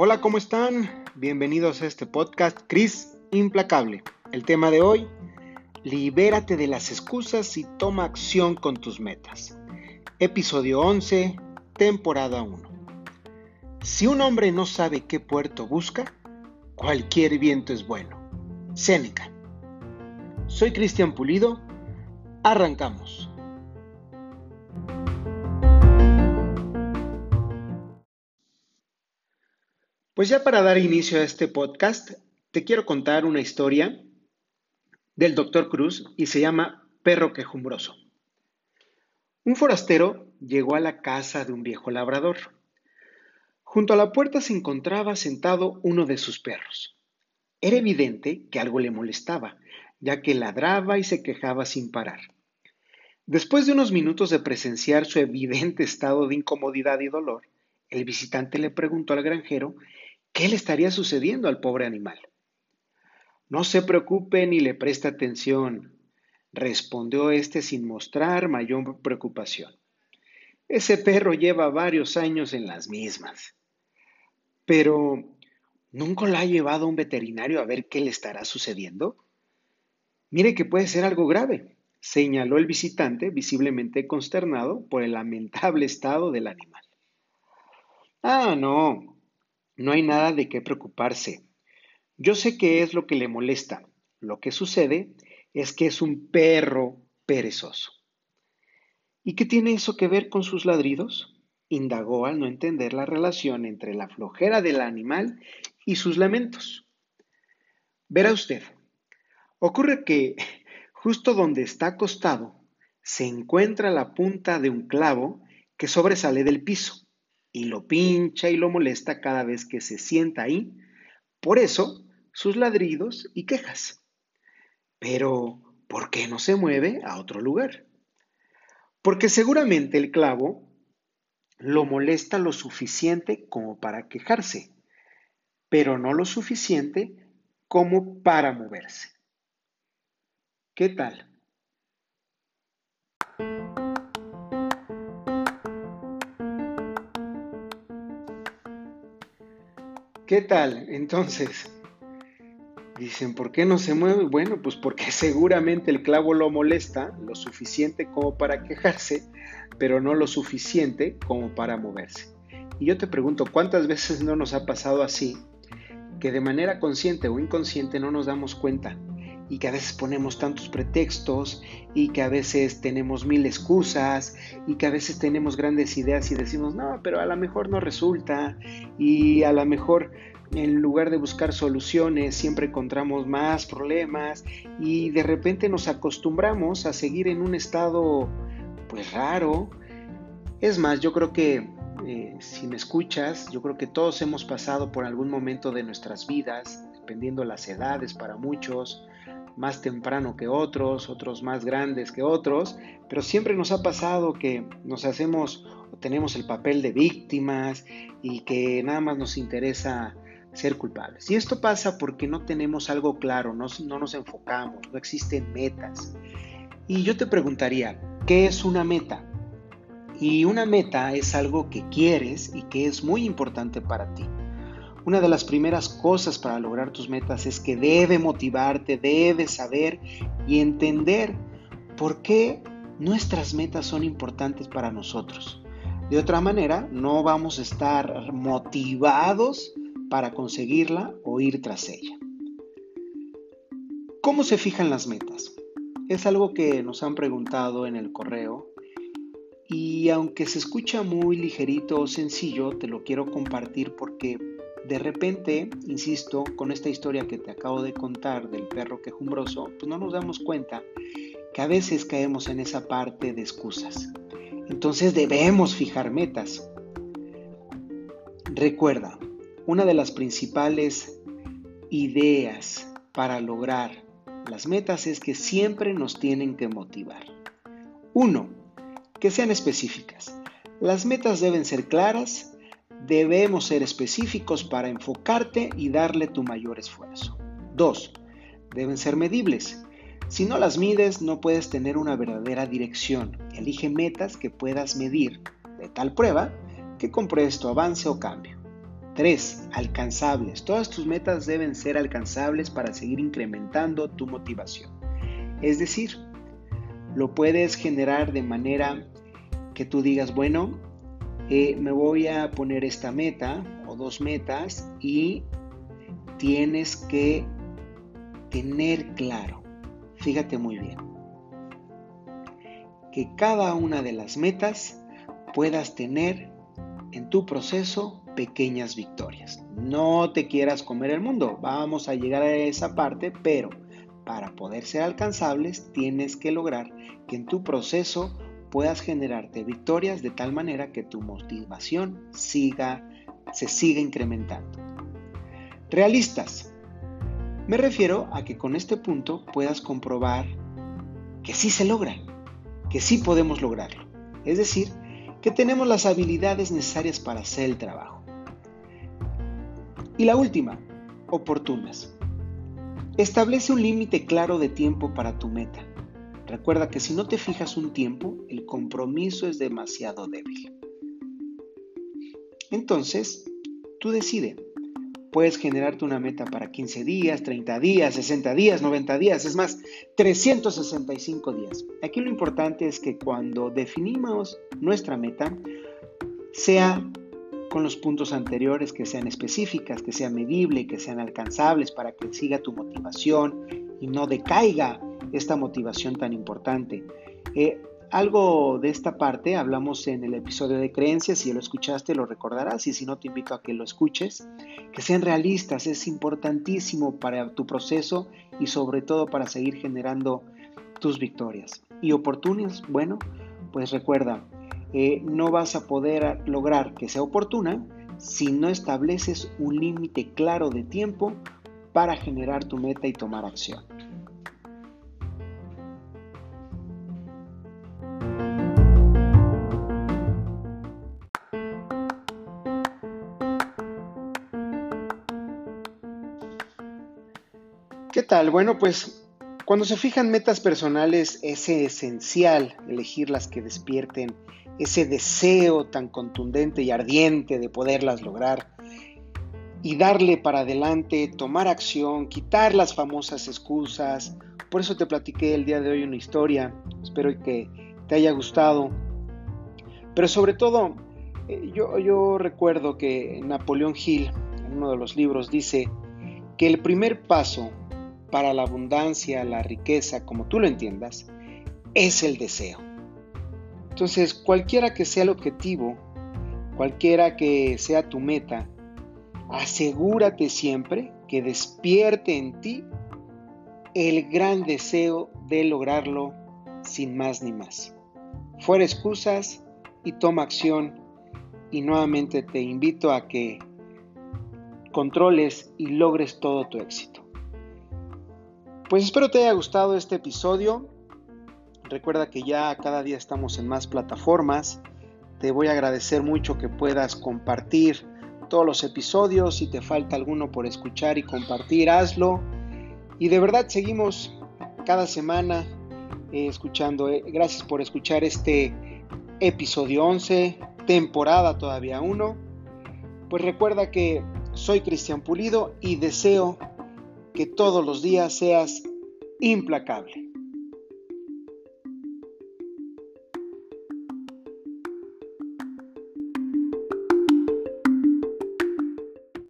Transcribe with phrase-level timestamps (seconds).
[0.00, 0.90] Hola, ¿cómo están?
[1.14, 4.02] Bienvenidos a este podcast Cris Implacable.
[4.32, 5.06] El tema de hoy,
[5.84, 9.56] libérate de las excusas y toma acción con tus metas.
[10.18, 11.36] Episodio 11,
[11.74, 12.68] temporada 1.
[13.82, 16.12] Si un hombre no sabe qué puerto busca,
[16.74, 18.18] cualquier viento es bueno.
[18.74, 19.30] Séneca.
[20.48, 21.67] Soy Cristian Pulido.
[22.42, 23.28] Arrancamos.
[30.14, 32.12] Pues ya para dar inicio a este podcast,
[32.52, 34.00] te quiero contar una historia
[35.16, 37.96] del doctor Cruz y se llama Perro quejumbroso.
[39.44, 42.36] Un forastero llegó a la casa de un viejo labrador.
[43.64, 46.96] Junto a la puerta se encontraba sentado uno de sus perros.
[47.60, 49.56] Era evidente que algo le molestaba,
[50.00, 52.20] ya que ladraba y se quejaba sin parar.
[53.26, 57.42] Después de unos minutos de presenciar su evidente estado de incomodidad y dolor,
[57.90, 59.74] el visitante le preguntó al granjero
[60.32, 62.20] ¿Qué le estaría sucediendo al pobre animal?
[63.48, 65.98] No se preocupe ni le preste atención,
[66.52, 69.74] respondió éste sin mostrar mayor preocupación.
[70.68, 73.54] Ese perro lleva varios años en las mismas.
[74.66, 75.36] Pero,
[75.90, 79.16] ¿nunca la ha llevado a un veterinario a ver qué le estará sucediendo?
[80.30, 86.30] Mire que puede ser algo grave, señaló el visitante, visiblemente consternado por el lamentable estado
[86.30, 86.82] del animal.
[88.22, 89.18] Ah, no,
[89.76, 91.46] no hay nada de qué preocuparse.
[92.16, 93.88] Yo sé qué es lo que le molesta.
[94.20, 95.14] Lo que sucede
[95.54, 97.92] es que es un perro perezoso.
[99.22, 101.34] ¿Y qué tiene eso que ver con sus ladridos?
[101.68, 105.38] indagó al no entender la relación entre la flojera del animal
[105.84, 106.88] y sus lamentos.
[108.08, 108.62] Verá usted,
[109.58, 110.36] ocurre que
[110.92, 112.58] justo donde está acostado
[113.02, 115.42] se encuentra la punta de un clavo
[115.76, 117.06] que sobresale del piso
[117.52, 120.76] y lo pincha y lo molesta cada vez que se sienta ahí.
[121.40, 124.04] Por eso, sus ladridos y quejas.
[124.98, 127.86] Pero, ¿por qué no se mueve a otro lugar?
[129.02, 130.68] Porque seguramente el clavo
[131.58, 134.72] lo molesta lo suficiente como para quejarse,
[135.68, 137.16] pero no lo suficiente
[137.66, 139.17] como para moverse.
[140.78, 141.26] ¿Qué tal?
[150.24, 150.86] ¿Qué tal?
[150.88, 151.68] Entonces,
[152.96, 154.26] dicen, ¿por qué no se mueve?
[154.26, 159.24] Bueno, pues porque seguramente el clavo lo molesta lo suficiente como para quejarse,
[159.80, 162.28] pero no lo suficiente como para moverse.
[162.78, 165.36] Y yo te pregunto, ¿cuántas veces no nos ha pasado así?
[166.20, 168.96] Que de manera consciente o inconsciente no nos damos cuenta
[169.48, 171.62] y que a veces ponemos tantos pretextos
[171.94, 174.36] y que a veces tenemos mil excusas
[174.66, 177.80] y que a veces tenemos grandes ideas y decimos, no, pero a lo mejor no
[177.80, 178.58] resulta
[178.98, 180.10] y a lo mejor
[180.52, 184.44] en lugar de buscar soluciones siempre encontramos más problemas
[184.80, 188.28] y de repente nos acostumbramos a seguir en un estado
[188.88, 189.70] pues raro.
[190.60, 191.68] Es más, yo creo que
[192.06, 196.26] eh, si me escuchas, yo creo que todos hemos pasado por algún momento de nuestras
[196.26, 199.06] vidas, dependiendo las edades para muchos,
[199.58, 204.64] más temprano que otros, otros más grandes que otros, pero siempre nos ha pasado que
[204.84, 205.66] nos hacemos
[206.00, 207.84] tenemos el papel de víctimas
[208.22, 210.14] y que nada más nos interesa
[210.52, 211.30] ser culpables.
[211.30, 216.16] Y esto pasa porque no tenemos algo claro, no, no nos enfocamos, no existen metas.
[216.86, 219.24] Y yo te preguntaría, ¿qué es una meta?
[220.20, 224.24] Y una meta es algo que quieres y que es muy importante para ti.
[225.08, 229.98] Una de las primeras cosas para lograr tus metas es que debe motivarte, debes saber
[230.46, 231.34] y entender
[231.96, 232.62] por qué
[232.98, 235.62] nuestras metas son importantes para nosotros.
[236.10, 239.72] De otra manera, no vamos a estar motivados
[240.10, 242.18] para conseguirla o ir tras ella.
[244.20, 245.56] ¿Cómo se fijan las metas?
[246.10, 248.74] Es algo que nos han preguntado en el correo
[249.70, 254.36] y aunque se escucha muy ligerito o sencillo, te lo quiero compartir porque
[254.88, 259.86] de repente, insisto, con esta historia que te acabo de contar del perro quejumbroso, pues
[259.86, 260.82] no nos damos cuenta
[261.52, 264.10] que a veces caemos en esa parte de excusas.
[264.68, 266.70] Entonces debemos fijar metas.
[268.54, 269.18] Recuerda,
[269.66, 271.20] una de las principales
[271.90, 274.02] ideas para lograr
[274.48, 277.26] las metas es que siempre nos tienen que motivar.
[278.14, 278.48] Uno,
[279.20, 280.34] que sean específicas.
[280.80, 282.54] Las metas deben ser claras,
[283.06, 287.38] debemos ser específicos para enfocarte y darle tu mayor esfuerzo.
[287.74, 288.12] 2.
[288.74, 289.84] Deben ser medibles.
[290.28, 293.38] Si no las mides, no puedes tener una verdadera dirección.
[293.54, 295.40] Elige metas que puedas medir
[295.78, 296.52] de tal prueba
[296.98, 298.58] que compruebes tu avance o cambio.
[299.14, 299.68] 3.
[299.72, 300.64] Alcanzables.
[300.64, 304.90] Todas tus metas deben ser alcanzables para seguir incrementando tu motivación.
[305.62, 306.16] Es decir,
[307.14, 309.08] lo puedes generar de manera
[309.74, 310.78] que tú digas, bueno,
[311.50, 315.42] eh, me voy a poner esta meta o dos metas y
[316.36, 317.44] tienes que
[318.50, 319.62] tener claro,
[320.16, 320.98] fíjate muy bien,
[323.12, 325.02] que cada una de las metas
[325.54, 326.50] puedas tener
[327.12, 329.64] en tu proceso pequeñas victorias.
[329.76, 333.70] No te quieras comer el mundo, vamos a llegar a esa parte, pero
[334.24, 336.92] para poder ser alcanzables tienes que lograr
[337.26, 338.38] que en tu proceso
[338.70, 343.08] puedas generarte victorias de tal manera que tu motivación siga,
[343.52, 344.78] se siga incrementando.
[345.90, 346.74] Realistas.
[347.66, 350.46] Me refiero a que con este punto puedas comprobar
[351.42, 352.16] que sí se logra,
[352.90, 354.04] que sí podemos lograrlo.
[354.44, 354.88] Es decir,
[355.40, 358.22] que tenemos las habilidades necesarias para hacer el trabajo.
[360.16, 360.78] Y la última,
[361.28, 362.14] oportunas.
[363.16, 365.87] Establece un límite claro de tiempo para tu meta.
[366.48, 370.72] Recuerda que si no te fijas un tiempo, el compromiso es demasiado débil.
[372.70, 373.44] Entonces,
[374.00, 374.56] tú decides.
[375.30, 379.78] Puedes generarte una meta para 15 días, 30 días, 60 días, 90 días, es más,
[380.16, 381.84] 365 días.
[382.02, 385.54] Aquí lo importante es que cuando definimos nuestra meta,
[386.52, 387.06] sea
[387.68, 392.32] con los puntos anteriores, que sean específicas, que sean medibles, que sean alcanzables para que
[392.32, 393.66] siga tu motivación
[394.00, 394.98] y no decaiga
[395.32, 397.04] esta motivación tan importante.
[397.54, 397.80] Eh,
[398.10, 402.86] algo de esta parte hablamos en el episodio de creencias, si lo escuchaste lo recordarás
[402.86, 404.48] y si no te invito a que lo escuches,
[404.92, 408.28] que sean realistas, es importantísimo para tu proceso
[408.58, 410.42] y sobre todo para seguir generando
[411.00, 411.82] tus victorias.
[412.00, 413.18] Y oportunas, bueno,
[413.72, 414.42] pues recuerda,
[414.94, 417.84] eh, no vas a poder lograr que sea oportuna
[418.16, 421.34] si no estableces un límite claro de tiempo
[421.92, 423.84] para generar tu meta y tomar acción.
[438.10, 438.50] ¿Qué tal?
[438.50, 439.28] Bueno, pues
[439.66, 444.34] cuando se fijan metas personales es esencial elegir las que despierten
[444.78, 448.70] ese deseo tan contundente y ardiente de poderlas lograr
[449.82, 454.38] y darle para adelante, tomar acción, quitar las famosas excusas.
[454.70, 457.68] Por eso te platiqué el día de hoy una historia, espero que
[458.06, 458.90] te haya gustado.
[460.14, 460.96] Pero sobre todo,
[461.46, 464.30] eh, yo, yo recuerdo que Napoleón Hill,
[464.64, 465.90] en uno de los libros, dice
[466.56, 467.70] que el primer paso
[468.30, 471.26] para la abundancia, la riqueza, como tú lo entiendas,
[471.94, 472.78] es el deseo.
[473.90, 475.96] Entonces, cualquiera que sea el objetivo,
[476.76, 478.68] cualquiera que sea tu meta,
[479.50, 482.84] asegúrate siempre que despierte en ti
[483.94, 486.34] el gran deseo de lograrlo
[486.82, 487.94] sin más ni más.
[488.60, 489.64] Fuera excusas
[490.04, 491.00] y toma acción
[491.70, 493.58] y nuevamente te invito a que
[494.92, 497.27] controles y logres todo tu éxito.
[498.88, 500.88] Pues espero te haya gustado este episodio.
[501.90, 504.80] Recuerda que ya cada día estamos en más plataformas.
[505.40, 508.06] Te voy a agradecer mucho que puedas compartir
[508.48, 509.58] todos los episodios.
[509.58, 512.40] Si te falta alguno por escuchar y compartir, hazlo.
[513.18, 514.32] Y de verdad seguimos
[514.86, 515.66] cada semana
[516.32, 517.10] eh, escuchando.
[517.10, 518.72] Eh, gracias por escuchar este
[519.40, 522.36] episodio 11, temporada todavía 1.
[523.28, 526.58] Pues recuerda que soy Cristian Pulido y deseo
[527.38, 528.82] que todos los días seas
[529.38, 530.27] implacable.